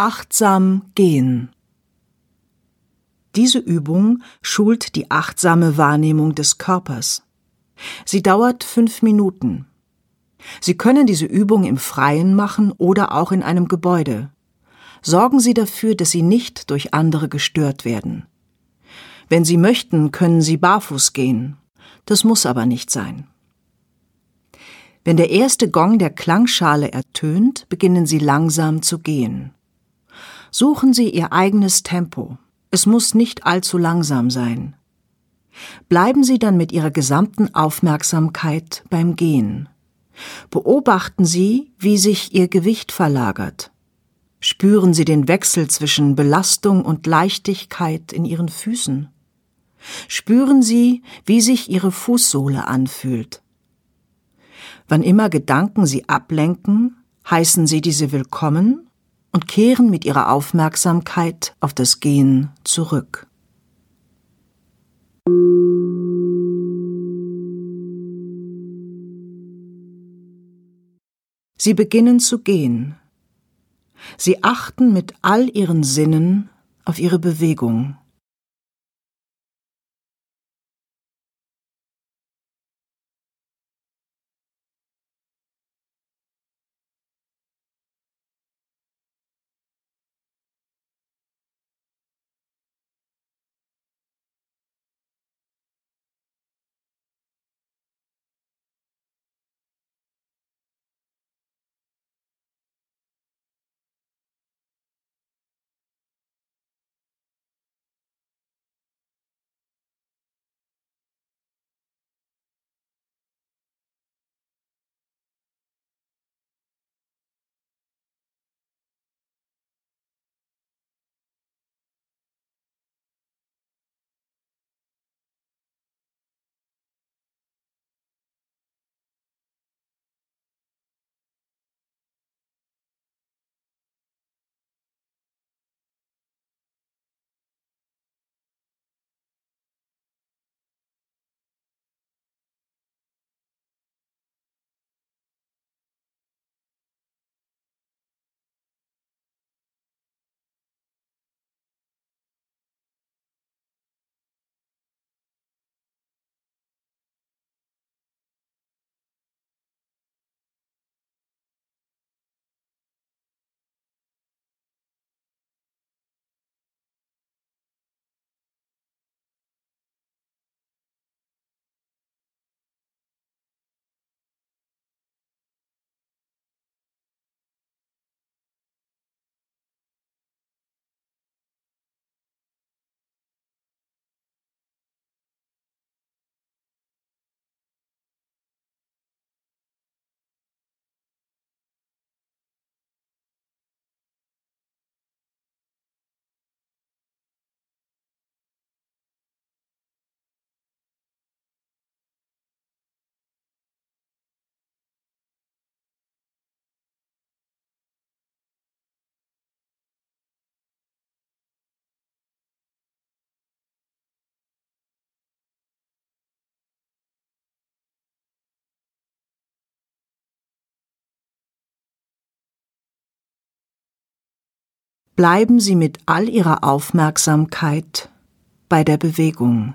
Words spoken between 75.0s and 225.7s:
all ihren Sinnen auf ihre Bewegung. Bleiben